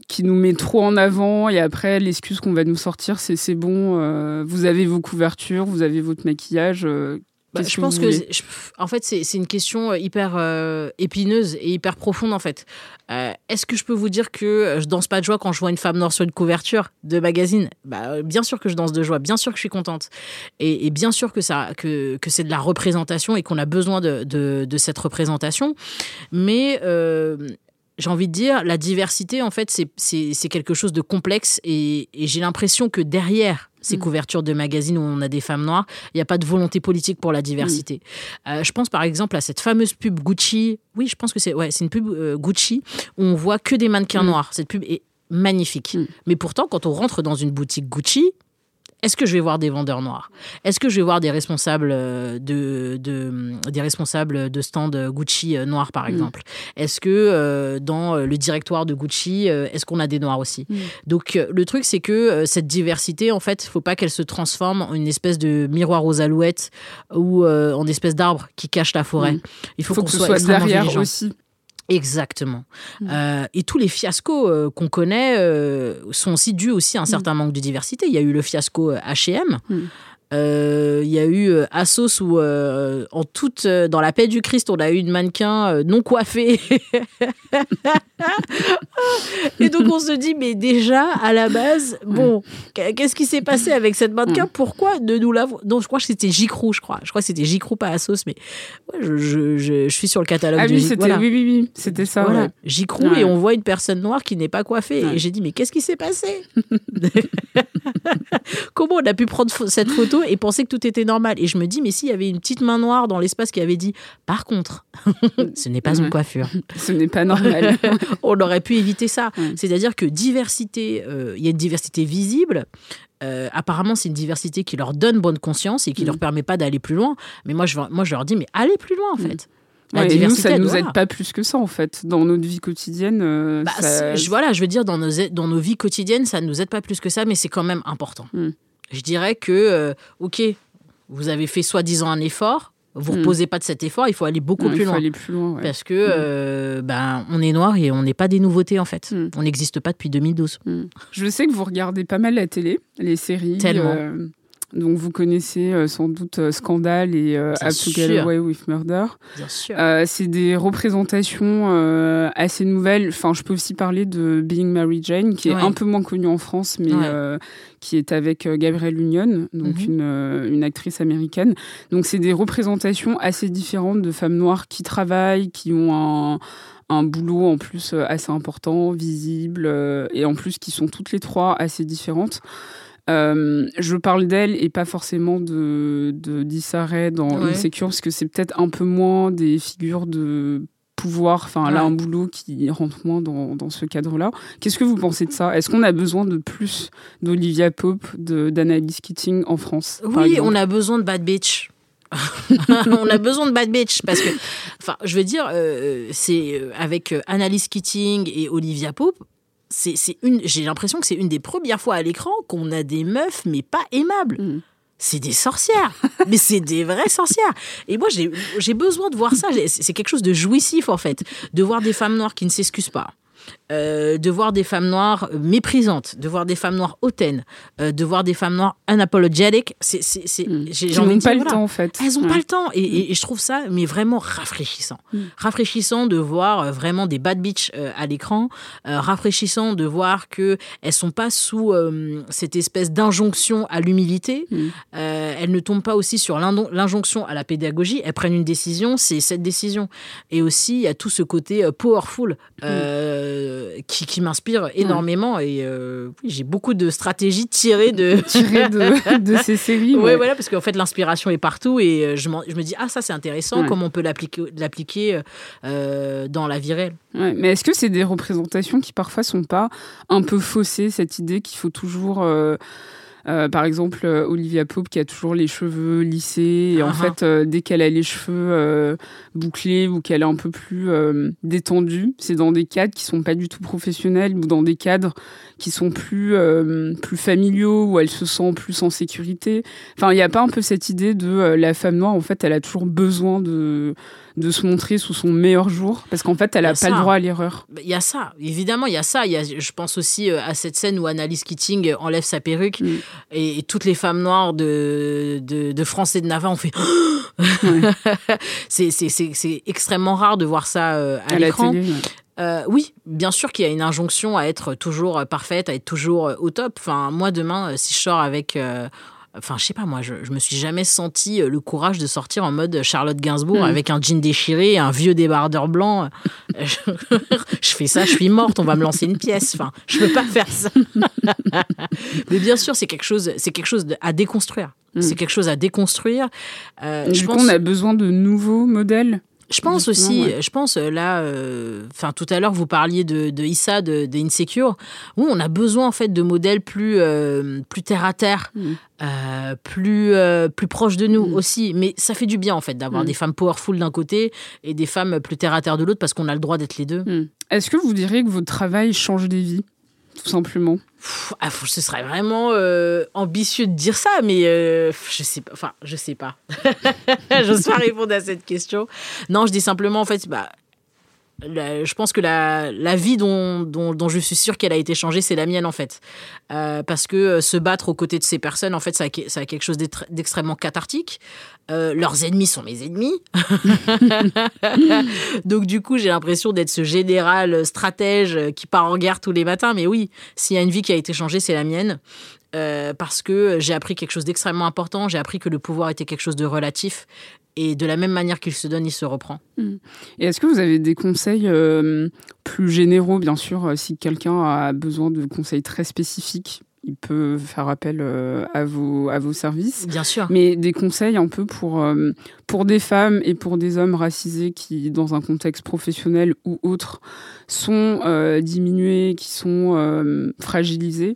[0.10, 3.56] qui nous met trop en avant et après, l'excuse qu'on va nous sortir, c'est c'est
[3.56, 7.20] bon, euh, vous avez vos couvertures, vous avez votre maquillage euh,
[7.56, 8.42] Bah, je pense que, je-
[8.78, 12.66] en fait, c'est une question euh, hyper euh, épineuse et hyper profonde, en fait.
[13.12, 15.60] Euh, Est-ce que je peux vous dire que je danse pas de joie quand je
[15.60, 17.70] vois une femme noire sur une couverture de magazine?
[17.84, 20.10] Bah, Bien sûr que je danse de joie, bien sûr que je suis contente.
[20.60, 23.66] Et, et bien sûr que, ça, que, que c'est de la représentation et qu'on a
[23.66, 25.76] besoin de, de, de cette représentation.
[26.32, 26.80] Mais...
[26.84, 27.38] euh,
[27.98, 32.28] j'ai envie de dire, la diversité, en fait, c'est- quelque chose de complexe et, et
[32.28, 34.00] j'ai l'impression que derrière ces Mm.
[34.00, 36.80] couvertures de magazines où on a des femmes noires, il n'y a pas de volonté
[36.80, 38.02] politique pour la diversité.
[38.48, 40.80] Euh, je pense par exemple à cette fameuse pub Gucci.
[40.96, 42.82] Oui, je pense que c'est ouais, c'est une pub euh, Gucci
[43.18, 44.28] où on voit que des mannequins Mm.
[44.28, 44.50] noirs.
[44.52, 45.96] Cette pub est magnifique.
[45.96, 46.06] Mm.
[46.28, 48.32] Mais pourtant, quand on rentre dans une boutique Gucci,
[49.04, 50.32] est-ce que je vais voir des vendeurs noirs?
[50.64, 55.58] Est-ce que je vais voir des responsables euh, de, de des responsables de stand Gucci
[55.58, 56.14] euh, noirs par Mm.
[56.14, 56.42] exemple?
[56.76, 60.66] Est-ce que euh, dans le directoire de Gucci, est-ce qu'on a des noirs aussi?
[60.70, 60.76] Mm.
[61.08, 64.94] Donc le truc c'est que cette diversité en fait, faut pas qu'elle se transforme en
[64.94, 66.72] une espèce de miroir aux alouettes
[67.14, 69.34] ou euh, en espèce d'arbre qui cache la forêt.
[69.34, 69.42] Mm.
[69.78, 71.02] Il faut, faut qu'on soit, soit extrêmement derrière vigilant.
[71.02, 71.34] aussi.
[71.90, 72.64] Exactement.
[73.00, 73.08] Mm.
[73.12, 77.06] Euh, et tous les fiascos euh, qu'on connaît euh, sont aussi dus aussi à un
[77.06, 78.08] certain manque de diversité.
[78.08, 79.60] Il y a eu le fiasco H&M.
[80.32, 80.36] Mm.
[80.36, 84.42] Euh, il y a eu euh, Asos où, euh, en toute, dans la paix du
[84.42, 86.60] Christ, on a eu une mannequin non coiffée.
[89.60, 92.42] et donc on se dit, mais déjà, à la base, bon,
[92.74, 94.48] qu'est-ce qui s'est passé avec cette mannequin?
[94.52, 97.00] Pourquoi de nous l'avoir Non, je crois que c'était J-Crew, je crois.
[97.04, 98.36] Je crois que c'était J-Crew, pas Asos, mais
[98.92, 101.18] ouais, je, je, je, je suis sur le catalogue Ah de oui, c'était voilà.
[101.18, 102.24] oui, oui, oui, c'était ça.
[102.24, 103.20] Voilà, ouais.
[103.20, 105.04] et on voit une personne noire qui n'est pas coiffée.
[105.14, 106.42] Et j'ai dit, mais qu'est-ce qui s'est passé?
[108.74, 111.36] Comment on a pu prendre cette photo photo et pensait que tout était normal.
[111.38, 113.62] Et je me dis, mais s'il y avait une petite main noire dans l'espace qui
[113.62, 113.94] avait dit,
[114.26, 114.86] par contre,
[115.56, 116.48] ce n'est pas une coiffure.
[116.78, 117.78] Ce n'est pas normal.
[118.24, 119.32] On aurait pu éviter ça.
[119.56, 122.66] C'est-à-dire que diversité, euh, il y a une diversité visible.
[123.24, 126.58] Euh, apparemment, c'est une diversité qui leur donne bonne conscience et qui leur permet pas
[126.58, 127.16] d'aller plus loin.
[127.46, 129.48] Mais moi, je, moi, je leur dis, mais allez plus loin, en fait.
[129.94, 132.06] La Ouais, et nous, ça elle nous aide pas plus que ça, en fait.
[132.06, 135.60] Dans notre vie quotidienne, euh, Bah, ça- voilà, je veux dire, dans nos, dans nos
[135.60, 138.28] vies quotidiennes, ça ne nous aide pas plus que ça, mais c'est quand même important.
[138.34, 138.50] Mm.
[138.92, 140.42] Je dirais que, euh, OK,
[141.10, 143.18] vous avez fait soi-disant un effort, vous Mm.
[143.20, 144.98] reposez pas de cet effort, il faut aller beaucoup Ouais, plus il faut loin.
[144.98, 145.54] aller plus loin.
[145.56, 145.62] ouais.
[145.62, 149.12] Parce que euh, ben, on est noir et on n'est pas des nouveautés en fait.
[149.12, 149.32] Mm.
[149.36, 150.60] On n'existe pas depuis 2012.
[151.12, 153.58] Je sais que vous regardez pas mal la télé, les séries.
[153.58, 153.94] Tellement.
[153.98, 154.28] euh,
[154.74, 157.94] donc vous connaissez euh, sans doute euh, Scandale et euh, Up to sûr.
[157.94, 159.06] Get Away with Murder.
[159.38, 159.76] Bien sûr.
[159.78, 163.10] Euh, c'est des représentations euh, assez nouvelles.
[163.10, 165.62] Enfin, je peux aussi parler de Being Mary Jane, qui est Ouais.
[165.62, 167.38] un peu moins connue en France, mais Ouais.
[167.80, 169.86] qui est avec Gabrielle Union, donc Mhm.
[169.86, 171.54] une, une actrice américaine.
[171.92, 176.40] Donc, c'est des représentations assez différentes de femmes noires qui travaillent, qui ont un
[176.88, 179.68] un boulot en plus assez important, visible,
[180.14, 182.42] et en plus qui sont toutes les trois assez différentes.
[183.10, 187.52] Euh, je parle d'elle et pas forcément de, de d'Issa Rae dans Ouais.
[187.52, 190.64] Insecure, parce que c'est peut-être un peu moins des figures de
[190.96, 191.88] pouvoir, enfin là Ouais.
[191.88, 194.32] un boulot qui rentre moins dans, dans ce cadre-là.
[194.60, 195.56] Qu'est-ce que vous pensez de ça?
[195.56, 196.90] Est-ce qu'on a besoin de plus
[197.22, 201.70] d'Olivia Pope, de, d'Annalise Keating en France Oui, on a besoin de bad bitch.
[202.70, 204.30] on a besoin de bad bitch parce que,
[204.82, 209.24] enfin, je veux dire, euh, c'est euh, avec Annalise Keating et Olivia Pope.
[209.78, 212.82] C'est, c'est une, j'ai l'impression que c'est une des premières fois à l'écran qu'on a
[212.82, 214.42] des meufs, mais pas aimables.
[214.42, 214.62] Mm.
[214.98, 215.92] C'est des sorcières,
[216.28, 217.54] mais c'est des vraies sorcières.
[217.90, 219.50] Et moi, j'ai, j'ai besoin de voir ça.
[219.68, 222.90] C'est quelque chose de jouissif, en fait, de voir des femmes noires qui ne s'excusent
[222.90, 223.16] pas.
[223.72, 227.44] Euh, de voir des femmes noires méprisantes, de voir des femmes noires hautaines,
[227.82, 230.66] euh, de voir des femmes noires unapologetic, c'est, c'est, Mm.
[230.72, 231.50] j'ai envie n'ont pas le voilà.
[231.52, 231.98] temps en fait.
[232.00, 232.28] Elles n'ont Ouais.
[232.30, 232.70] pas le temps.
[232.74, 235.00] Et, et- et je trouve ça, mais vraiment rafraîchissant.
[235.14, 235.20] Mm.
[235.38, 238.50] Rafraîchissant de voir euh, vraiment des bad bitch euh, à l'écran.
[238.88, 244.46] Euh, rafraîchissant de voir que elles sont pas sous euh, cette espèce d'injonction à l'humilité.
[244.96, 248.00] Euh, elles ne tombent pas aussi sur l'injonction à la pédagogie.
[248.06, 249.90] Elles prennent une décision, c'est cette décision.
[250.30, 252.38] Et aussi, il y a tout ce côté euh, powerful
[253.56, 255.40] euh, qui, qui m'inspire énormément.
[255.40, 258.18] Et euh, oui, j'ai beaucoup de stratégies tirées de...
[258.28, 259.96] Tiré de, de ces séries.
[259.96, 260.16] Ouais.
[260.16, 263.14] voilà, parce qu'en fait, l'inspiration est partout et euh, je, me dis, ah, ça, c'est
[263.14, 263.68] intéressant, Ouais.
[263.68, 265.22] comment on peut l'appliquer
[265.64, 266.96] euh, dans la vie réelle.
[267.14, 269.70] Mais est-ce que c'est des représentations qui parfois sont pas
[270.10, 272.26] un peu faussées, cette idée qu'il faut toujours.
[273.28, 276.94] Euh, par exemple, euh, Olivia Pope qui a toujours les cheveux lissés et en Ah
[277.00, 277.04] ah.
[277.04, 278.96] fait, euh, dès qu'elle a les cheveux euh,
[279.34, 283.24] bouclés ou qu'elle est un peu plus euh, détendue, c'est dans des cadres qui sont
[283.24, 285.14] pas du tout professionnels ou dans des cadres
[285.58, 289.64] qui sont plus euh, plus familiaux où elle se sent plus en sécurité.
[289.98, 292.44] Enfin, il n'y a pas un peu cette idée de la femme noire en fait,
[292.44, 293.96] elle a toujours besoin de
[294.38, 296.74] de se montrer sous son meilleur jour parce qu'en fait, elle Il y a a
[296.74, 297.66] pas le droit à l'erreur.
[297.72, 299.26] Bah, Il y a ça, évidemment, il y a ça.
[299.26, 302.82] Il y a, je pense aussi à cette scène où Annalise Keating enlève sa perruque
[302.82, 302.98] Mm.
[303.32, 306.72] Et, et toutes les femmes noires de, de, de France et de Navarre ont fait.
[308.70, 311.72] c'est c'est- c'est- c'est extrêmement rare de voir ça euh, à, à la l'écran.
[311.72, 311.90] télé.
[311.92, 311.98] ouais.
[312.38, 315.74] Euh, oui, bien sûr qu'il y a une injonction à être toujours euh, parfaite, à
[315.74, 316.76] être toujours au top.
[316.80, 318.56] Enfin, moi, demain, si je sors avec.
[318.56, 318.90] euh,
[319.38, 322.08] Enfin, je sais pas, moi, je, je me suis jamais senti euh, le courage de
[322.08, 323.64] sortir en mode Charlotte Gainsbourg Mm.
[323.64, 326.06] avec un jean déchiré un vieux débardeur blanc.
[326.06, 326.78] Euh, Je,
[327.62, 329.56] je fais ça, je suis morte, on va me lancer une pièce.
[329.56, 330.70] Enfin, je peux pas faire ça.
[332.32, 334.72] Mais bien sûr, c'est quelque chose, c'est quelque chose à déconstruire.
[334.96, 335.02] Mm.
[335.02, 336.28] C'est quelque chose à déconstruire.
[336.84, 339.22] Euh, je pense- on a besoin de nouveaux modèles?
[339.52, 340.42] Je pense aussi, ouais.
[340.42, 344.06] je pense euh, là, euh, enfin tout à l'heure vous parliez de, de Issa, de,
[344.06, 344.76] de Insecure.
[345.18, 348.74] Oui, on a besoin en fait de modèles plus euh, plus terre à terre, Mm.
[349.04, 350.14] euh, plus
[350.56, 351.34] plus proches de nous Mm.
[351.34, 351.74] aussi.
[351.76, 353.08] Mais ça fait du bien en fait d'avoir Mm.
[353.08, 354.32] des femmes powerful d'un côté
[354.64, 356.78] et des femmes plus terre à terre de l'autre parce qu'on a le droit d'être
[356.78, 357.04] les deux.
[357.52, 359.64] Est-ce que vous diriez que votre travail change des vies?
[360.16, 360.78] Tout simplement
[361.40, 365.52] ah, ce serait vraiment euh, ambitieux de dire ça, mais euh, je sais pas.
[365.54, 366.38] Enfin, je sais pas.
[367.44, 368.88] J'ose pas répondre à cette question.
[369.30, 370.50] Non, je dis simplement en fait, bah.
[371.42, 375.46] Je pense que la, vie dont, je suis sûre qu'elle a été changée, c'est la
[375.46, 376.00] mienne en fait.
[376.52, 379.46] Euh, parce que euh, se battre aux côtés de ces personnes, en fait, ça a,
[379.46, 379.78] quelque chose
[380.10, 381.20] d'extrêmement cathartique.
[381.72, 383.22] Euh, leurs ennemis sont mes ennemis.
[385.46, 389.44] Donc du coup, j'ai l'impression d'être ce général stratège qui part en guerre tous les
[389.44, 389.74] matins.
[389.74, 392.00] Mais oui, s'il y a une vie qui a été changée, c'est la mienne.
[392.98, 395.10] Parce que j'ai appris quelque chose d'extrêmement important.
[395.10, 397.06] J'ai appris que le pouvoir était quelque chose de relatif.
[397.58, 399.40] Et de la même manière qu'il se donne, il se reprend.
[400.20, 402.10] Et est-ce que vous avez des conseils euh,
[402.44, 407.38] plus généraux, bien sûr, euh, si quelqu'un a besoin de conseils très spécifiques il peut
[407.38, 409.88] faire appel euh, à, vos, à vos services.
[409.88, 410.28] Bien sûr.
[410.30, 412.12] Mais des conseils un peu pour, euh,
[412.48, 417.02] pour des femmes et pour des hommes racisés qui, dans un contexte professionnel ou autre,
[417.48, 419.56] sont euh, diminués, qui sont
[420.40, 421.16] fragilisés.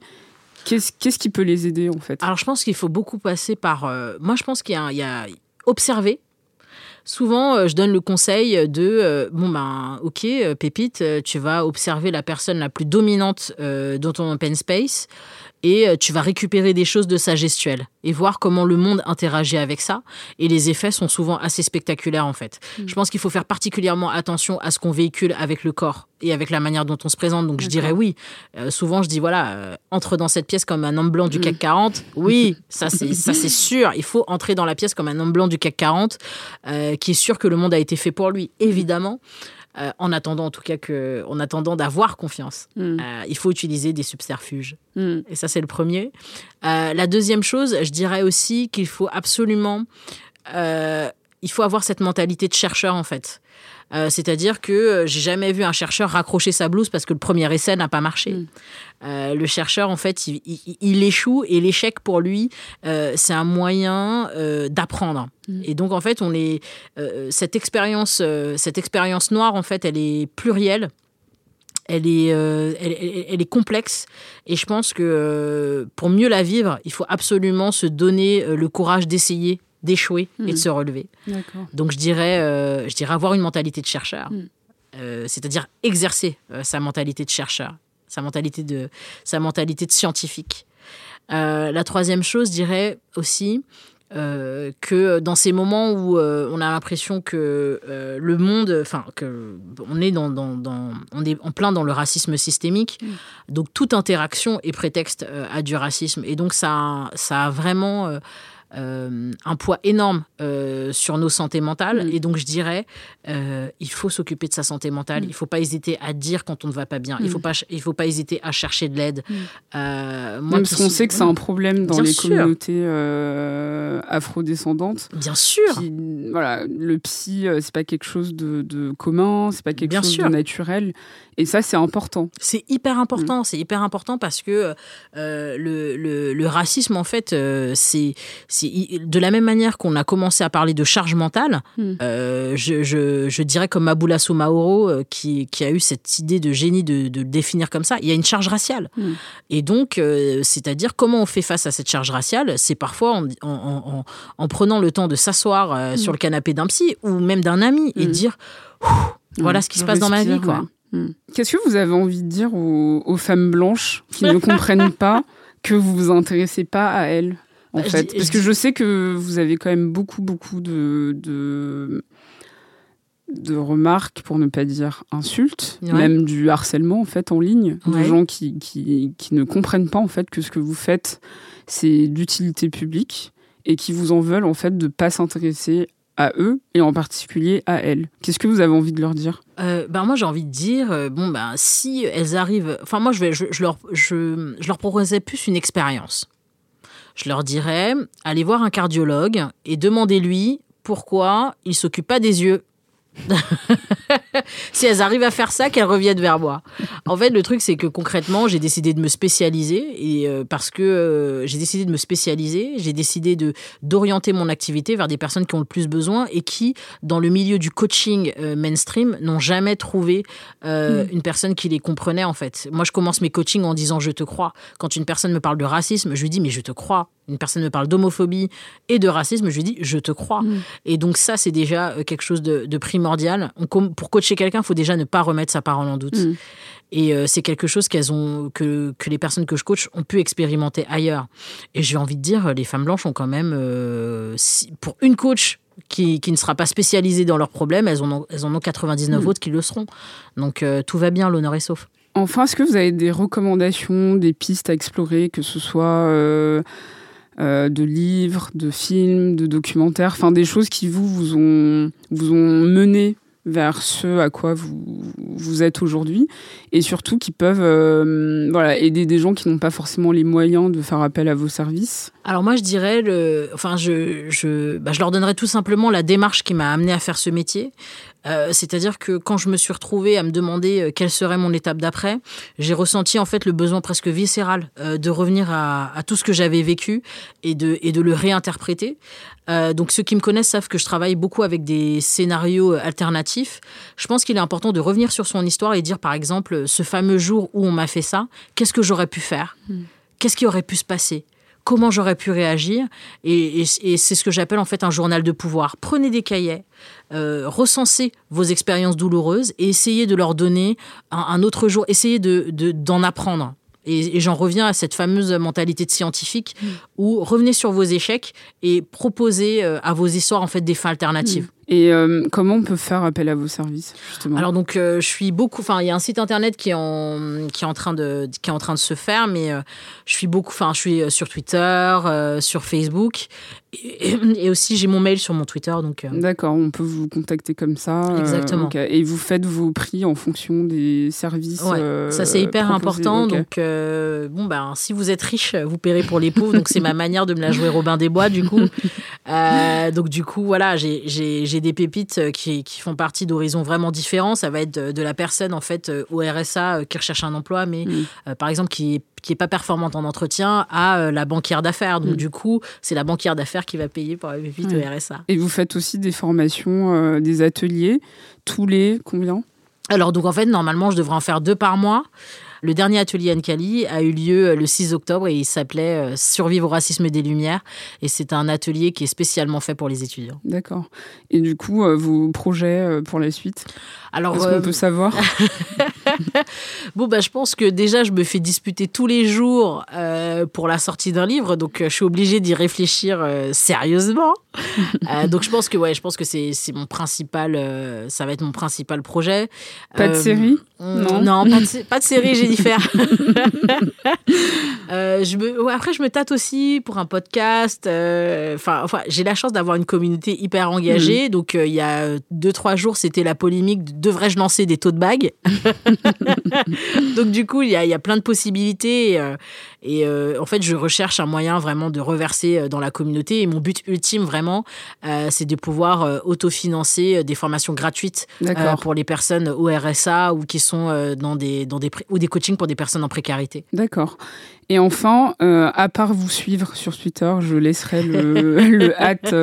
[0.66, 2.22] Qu'est-ce qu'est-ce qui peut les aider en fait?
[2.22, 3.84] Alors je pense qu'il faut beaucoup passer par...
[4.20, 5.28] moi je pense qu'il y a
[5.66, 6.20] observer
[7.04, 11.66] souvent, euh, je donne le conseil de euh, bon ben ok, euh, Pépite, tu vas
[11.66, 15.08] observer la personne la plus dominante dans ton open space
[15.64, 19.02] et euh, tu vas récupérer des choses de sa gestuelle et voir comment le monde
[19.06, 20.04] interagit avec ça.
[20.38, 22.60] Et les effets sont souvent assez spectaculaires en fait.
[22.78, 22.84] Mm.
[22.88, 26.34] Je pense qu'il faut faire particulièrement attention à ce qu'on véhicule avec le corps et
[26.34, 27.48] avec la manière dont on se présente.
[27.48, 28.16] Donc je dirais oui.
[28.58, 31.40] Euh, souvent je dis voilà, euh, entre dans cette pièce comme un homme blanc du
[31.40, 31.42] mm.
[31.42, 32.04] CAC 40.
[32.16, 33.92] Oui, ça c'est ça c'est sûr.
[33.96, 36.18] Il faut entrer dans la pièce comme un homme blanc du CAC 40
[37.00, 39.20] qui est sûr que le monde a été fait pour lui, évidemment.
[39.80, 42.68] Euh, en attendant en tout cas que, en attendant d'avoir confiance.
[42.76, 42.82] Mm.
[43.00, 44.76] Euh, il faut utiliser des subterfuges.
[44.96, 45.20] Mm.
[45.30, 46.12] Et ça, c'est le premier.
[46.66, 49.86] Euh, la deuxième chose, je dirais aussi qu'il faut absolument,
[50.54, 53.42] il faut avoir cette mentalité de chercheur en fait.
[53.94, 57.20] Euh, c'est-à-dire que euh, j'ai jamais vu un chercheur raccrocher sa blouse parce que le
[57.20, 58.34] premier essai n'a pas marché.
[58.34, 58.48] Mm.
[59.04, 62.50] Euh, le chercheur, en fait, il, échoue et l'échec pour lui,
[62.84, 64.30] c'est un moyen
[64.70, 65.28] d'apprendre.
[65.48, 65.62] Mm.
[65.64, 66.60] Et donc, en fait, on est
[67.30, 68.22] cette expérience,
[68.58, 70.90] cette expérience noire, en fait, elle est plurielle.
[71.92, 74.06] Elle est, elle, est complexe
[74.46, 79.08] et je pense que pour mieux la vivre, il faut absolument se donner le courage
[79.08, 80.58] d'essayer d'échouer et de hmm.
[80.58, 81.08] se relever.
[81.74, 84.48] Donc je dirais, euh, je dirais avoir une mentalité de chercheur, hmm.
[84.96, 87.76] euh, c'est-à-dire exercer euh, sa mentalité de chercheur,
[88.08, 88.90] sa mentalité de,
[89.24, 90.66] sa mentalité de scientifique.
[91.30, 93.64] la troisième chose, je dirais aussi
[94.12, 100.10] que dans ces moments où on a l'impression que le monde, enfin que on est
[100.10, 103.54] dans, dans, on est en plein dans le racisme systémique, hmm.
[103.54, 108.20] donc toute interaction est prétexte à du racisme et donc ça, ça a vraiment
[108.78, 112.06] euh, un poids énorme euh, sur nos santé mentales.
[112.06, 112.12] Mm.
[112.14, 112.86] Et donc, je dirais,
[113.28, 115.22] euh, il faut s'occuper de sa santé mentale.
[115.22, 115.26] Mm.
[115.26, 117.18] Il ne faut pas hésiter à dire quand on ne va pas bien.
[117.20, 117.42] Il ne faut, mm.
[117.42, 119.24] pas, il faut pas hésiter à chercher de l'aide.
[119.74, 122.86] moi, parce qu'on sait que c'est un problème dans les communautés
[124.08, 125.10] afrodescendantes.
[125.16, 125.82] Bien sûr.
[126.32, 130.28] voilà, le psy, c'est pas quelque chose de, de commun, c'est pas quelque chose de
[130.28, 130.94] naturel.
[131.38, 132.30] Et ça, c'est important.
[132.40, 133.44] C'est hyper important.
[133.44, 134.76] C'est hyper important parce que
[135.16, 137.36] le, le, le, racisme, en fait,
[137.74, 138.14] c'est
[138.64, 141.94] de la même manière qu'on a commencé à parler de charge mentale, hmm.
[142.02, 147.04] euh, je, dirais comme Maboula Soumaoro, euh, qui, a eu cette idée de génie de,
[147.04, 148.90] le définir comme ça, il y a une charge raciale.
[148.98, 149.14] Hmm.
[149.50, 154.48] Et donc, euh, c'est-à-dire comment on fait face à cette charge raciale, c'est parfois en,
[154.48, 155.98] prenant le temps de s'asseoir hmm.
[155.98, 158.38] sur le canapé d'un psy ou même d'un ami et de dire
[159.38, 160.40] voilà ce qui se passe dans ma vie.
[160.40, 160.66] quoi.
[161.34, 165.24] Qu'est-ce que vous avez envie de dire aux, aux femmes blanches qui ne comprennent pas
[165.62, 167.38] que vous vous intéressez pas à elles?
[167.74, 171.16] En fait Parce que je sais que vous avez quand même beaucoup, beaucoup de,
[173.28, 178.04] de, remarques, pour ne pas dire insultes, même du harcèlement en fait en ligne, de
[178.04, 181.22] gens qui, qui, qui, ne comprennent pas en fait que ce que vous faites,
[181.68, 183.34] c'est d'utilité publique
[183.66, 187.64] et qui vous en veulent en fait de pas s'intéresser à eux et en particulier
[187.66, 188.10] à elles.
[188.22, 189.42] Qu'est-ce que vous avez envie de leur dire?
[189.60, 193.14] Euh, ben moi j'ai envie de dire euh, bon ben si elles arrivent enfin moi
[193.14, 196.28] je vais je, je leur je, je leur proposais plus une expérience
[197.22, 202.64] je leur dirais, allez voir un cardiologue et demandez-lui pourquoi il s'occupe pas des yeux
[204.74, 206.62] si elles arrivent à faire ça, qu'elles reviennent vers moi.
[207.06, 210.70] En fait, le truc, c'est que concrètement, j'ai décidé de me spécialiser et euh, parce
[210.70, 215.18] que euh, j'ai décidé de me spécialiser, j'ai décidé de d'orienter mon activité vers des
[215.18, 219.18] personnes qui ont le plus besoin et qui, dans le milieu du coaching euh, mainstream,
[219.22, 220.24] n'ont jamais trouvé
[220.64, 221.04] hmm.
[221.12, 222.68] une personne qui les comprenait en fait.
[222.72, 224.54] Moi, je commence mes coachings en disant je te crois.
[224.78, 227.10] Quand une personne me parle de racisme, je lui dis mais je te crois.
[227.30, 228.50] Une personne me parle d'homophobie
[228.90, 230.42] et de racisme, je lui dis je te crois.
[230.42, 230.62] Hmm.
[230.86, 233.52] Et donc ça, c'est déjà quelque chose de, de primordial.
[233.70, 236.18] pour coacher quelqu'un, il faut déjà ne pas remettre sa parole en doute.
[236.18, 236.36] Mm.
[236.92, 240.04] Et euh, c'est quelque chose qu'elles ont, que, que, les personnes que je coach ont
[240.04, 241.28] pu expérimenter ailleurs.
[241.76, 244.36] Et j'ai envie de dire, les femmes blanches ont quand même, euh,
[244.82, 248.26] pour une coach qui, qui, ne sera pas spécialisée dans leurs problèmes, elles en ont,
[248.30, 249.28] elles en ont 99 mm.
[249.28, 249.86] autres qui le seront.
[250.36, 251.88] Donc euh, tout va bien, l'honneur est sauf.
[252.16, 256.10] Enfin, est-ce que vous avez des recommandations, des pistes à explorer, que ce soit
[257.40, 262.62] de livres, de films, de documentaires, enfin des choses qui vous, vous ont, vous ont
[262.66, 266.28] mené vers ce à quoi vous, vous êtes aujourd'hui
[266.72, 270.72] et surtout qui peuvent euh, voilà, aider des gens qui n'ont pas forcément les moyens
[270.72, 274.92] de faire appel à vos services Alors moi je dirais, le, enfin je, je, bah,
[274.92, 277.72] je leur donnerais tout simplement la démarche qui m'a amené à faire ce métier.
[278.26, 281.54] Euh, c'est-à-dire que quand je me suis retrouvée à me demander euh, quelle serait mon
[281.54, 282.20] étape d'après,
[282.58, 286.26] j'ai ressenti en fait le besoin presque viscéral euh, de revenir à, à tout ce
[286.26, 287.02] que j'avais vécu
[287.44, 288.98] et de, et de le réinterpréter.
[289.50, 293.62] Euh, donc ceux qui me connaissent savent que je travaille beaucoup avec des scénarios alternatifs.
[293.96, 296.84] Je pense qu'il est important de revenir sur son histoire et dire par exemple ce
[296.84, 299.58] fameux jour où on m'a fait ça, qu'est-ce que j'aurais pu faire?
[300.20, 301.24] Qu'est-ce qui aurait pu se passer?
[301.70, 302.88] Comment j'aurais pu réagir
[303.24, 305.78] Et, et- et c'est ce que j'appelle en fait un journal de pouvoir.
[305.78, 306.64] Prenez des cahiers,
[307.14, 310.78] euh, recensez vos expériences douloureuses et essayez de leur donner
[311.12, 311.86] un, un autre jour.
[311.88, 313.54] Essayez de- de- d'en apprendre.
[313.86, 316.56] Et, et j'en reviens à cette fameuse mentalité de scientifique
[316.98, 320.90] où revenez sur vos échecs et proposez euh, à vos histoires en fait des fins
[320.90, 321.50] alternatives.
[321.72, 324.38] Et euh, comment on peut faire appel à vos services, justement?
[324.38, 326.74] Alors donc euh, je suis beaucoup enfin il y a un site internet qui est
[326.74, 329.62] en qui est en train de qui est en train de se faire mais euh,
[330.08, 332.00] je suis beaucoup enfin je suis sur Twitter,
[332.40, 333.28] sur Facebook
[333.72, 337.54] et, et aussi j'ai mon mail sur mon Twitter donc D'accord, on peut vous contacter
[337.54, 338.16] comme ça.
[338.18, 338.70] Exactement.
[338.74, 341.62] Et vous faites vos prix en fonction des services.
[341.62, 343.28] Ouais, ça c'est hyper proposés, important.
[343.28, 346.54] Donc bon ben si vous êtes riche, vous paierez pour les pauvres.
[346.54, 348.62] Donc c'est ma manière de me la jouer Robin des Bois du coup.
[349.30, 353.92] Euh, donc du coup voilà, j'ai- des pépites euh, qui, qui font partie d'horizons vraiment
[353.92, 354.36] différents.
[354.36, 357.34] Ça va être de, de la personne en fait euh, au RSA qui recherche un
[357.34, 358.06] emploi, mais Mm.
[358.30, 361.62] euh, par exemple qui est qui est pas performante en entretien, à euh, la banquière
[361.62, 362.00] d'affaires.
[362.00, 362.18] Donc Mm.
[362.18, 364.86] du coup c'est la banquière d'affaires qui va payer pour la pépite Ouais.
[364.88, 365.22] au RSA.
[365.28, 368.00] Et vous faites aussi des formations, euh, des ateliers,
[368.46, 369.44] tous les combien?
[369.92, 372.04] Alors, donc, en fait, normalement, je devrais en faire deux par mois.
[372.62, 376.16] Le dernier atelier Ankali a eu lieu euh, le 6 octobre et il s'appelait euh,
[376.16, 377.64] Survivre au racisme des Lumières.
[378.02, 380.40] Et c'est un atelier qui est spécialement fait pour les étudiants.
[380.44, 380.86] D'accord.
[381.30, 383.66] Et du coup, euh, vos projets pour la suite?
[384.12, 385.14] Alors, Est-ce qu'on peut savoir?
[386.96, 390.68] bon, bah, je pense que déjà, je me fais disputer tous les jours euh, pour
[390.68, 391.56] la sortie d'un livre.
[391.56, 394.34] Donc, euh, je suis obligée d'y réfléchir euh, sérieusement.
[395.12, 397.58] Euh, donc, je pense que, ouais, je pense que c'est mon principal,
[398.10, 399.50] ça va être mon principal projet.
[399.96, 401.50] Pas de série Non, Non.
[401.50, 402.78] pas, de, sé- pas de série Jennifer.
[404.90, 407.88] Je me, ouais, après, je me tâte aussi pour un podcast.
[407.88, 411.30] Enfin, enfin, j'ai la chance d'avoir une communauté hyper engagée.
[411.30, 414.78] Donc, euh, il y a deux, trois jours, c'était la polémique de devrais-je lancer des
[414.78, 415.32] taux de bagues
[417.16, 419.14] Donc, du coup, il y a, il y a plein de possibilités.
[419.14, 419.36] Et, euh,
[419.86, 423.42] euh, en fait, je recherche un moyen vraiment de reverser euh, dans la communauté.
[423.42, 424.64] Et mon but ultime, vraiment,
[425.06, 428.28] euh, c'est de pouvoir euh, autofinancer des formations gratuites
[428.82, 432.58] pour les personnes au RSA ou qui sont dans des, dans des, ou des coachings
[432.58, 433.64] pour des personnes en précarité.
[433.74, 434.18] D'accord.
[434.70, 439.34] Et enfin, à part vous suivre sur Twitter, je laisserai le, le hâte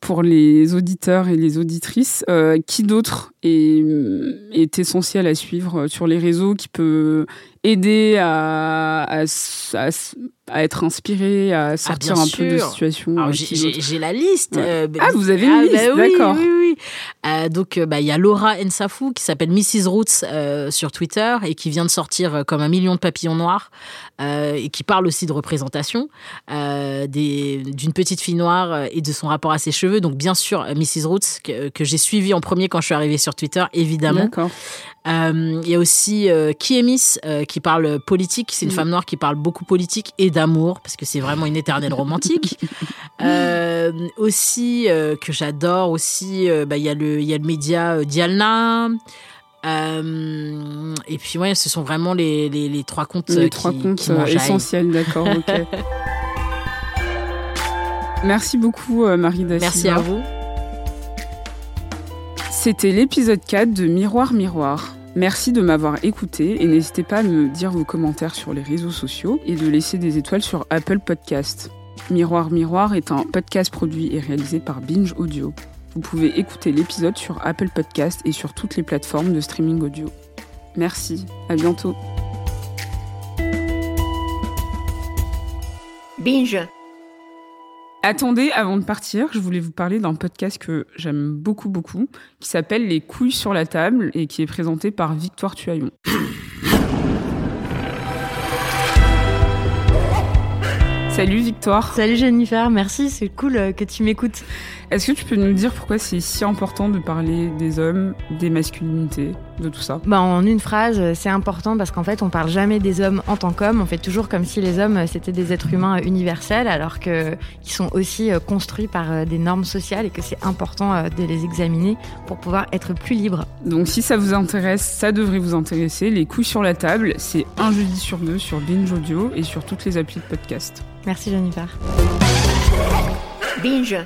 [0.00, 2.24] pour les auditeurs et les auditrices.
[2.28, 7.26] Euh, qui d'autre est, essentiel à suivre sur les réseaux qui peut
[7.64, 9.24] aider à, à,
[10.50, 14.56] à être inspiré, à sortir bien un peu de situation j'ai- la liste.
[14.56, 14.62] Ouais.
[14.64, 16.36] euh, Ah, vous avez une ah, liste, bah oui, d'accord.
[16.38, 16.76] Oui, oui.
[17.26, 19.86] Euh, donc, euh, bah, il y a Laura Ensafou qui s'appelle Mrs.
[19.88, 23.70] Roots euh, sur Twitter et qui vient de sortir comme un million de papillons noirs
[24.20, 26.08] et qui parle aussi de représentation
[26.48, 30.00] d'une petite fille noire et de son rapport à ses cheveux.
[30.00, 31.06] Donc, bien sûr, Mrs.
[31.06, 34.22] Roots que, que j'ai suivi en premier quand je suis arrivée sur Twitter, évidemment.
[34.24, 34.50] D'accord.
[35.06, 37.16] Il y a aussi Kiemis
[37.48, 38.50] qui parle politique.
[38.52, 38.74] C'est une Mm.
[38.74, 42.58] femme noire qui parle beaucoup politique et d'amour parce que c'est vraiment une éternelle romantique.
[43.20, 47.38] Euh, aussi euh, que j'adore aussi, euh, bah, il y a le il y a
[47.38, 48.90] le média euh, Dialna.
[49.66, 53.58] Euh, et puis ouais, ce sont vraiment les, les, les trois comptes euh, Les qui,
[53.58, 55.52] trois comptes qui euh, essentiels, d'accord, ok.
[58.24, 60.20] Merci beaucoup, euh, Marie Merci à vous.
[62.52, 64.94] C'était l'épisode 4 de Miroir Miroir.
[65.16, 68.90] Merci de m'avoir écouté et n'hésitez pas à me dire vos commentaires sur les réseaux
[68.90, 71.70] sociaux et de laisser des étoiles sur Apple Podcast.
[72.10, 75.52] Miroir Miroir est un podcast produit et réalisé par Binge Audio.
[75.94, 80.06] Vous pouvez écouter l'épisode sur Apple Podcast et sur toutes les plateformes de streaming audio.
[80.76, 81.94] Merci, à bientôt.
[86.18, 86.68] Binge.
[88.10, 92.08] Attendez, avant de partir, je voulais vous parler d'un podcast que j'aime beaucoup, beaucoup,
[92.40, 95.90] qui s'appelle Les couilles sur la table et qui est présenté par Victoire Tuaillon.
[101.18, 101.94] Salut Victoire.
[101.94, 104.44] Salut Jennifer, merci, c'est cool euh, que tu m'écoutes.
[104.92, 108.50] Est-ce que tu peux nous dire pourquoi c'est si important de parler des hommes, des
[108.50, 110.00] masculinités, de tout ça?
[110.06, 113.20] Bah, en une phrase, euh, c'est important parce qu'en fait, on parle jamais des hommes
[113.26, 113.80] en tant qu'hommes.
[113.80, 117.36] On fait toujours comme si les hommes euh, c'était des êtres humains universels, alors qu'ils
[117.64, 121.96] sont aussi construits par des normes sociales et que c'est important de les examiner
[122.28, 123.44] pour pouvoir être plus libres.
[123.66, 126.10] Donc si ça vous intéresse, ça devrait vous intéresser.
[126.10, 129.64] Les couilles sur la table, c'est un jeudi sur deux sur Binge Audio et sur
[129.64, 130.84] toutes les applis de podcast.
[131.08, 131.66] Merci Jennifer.
[133.62, 133.96] Binge.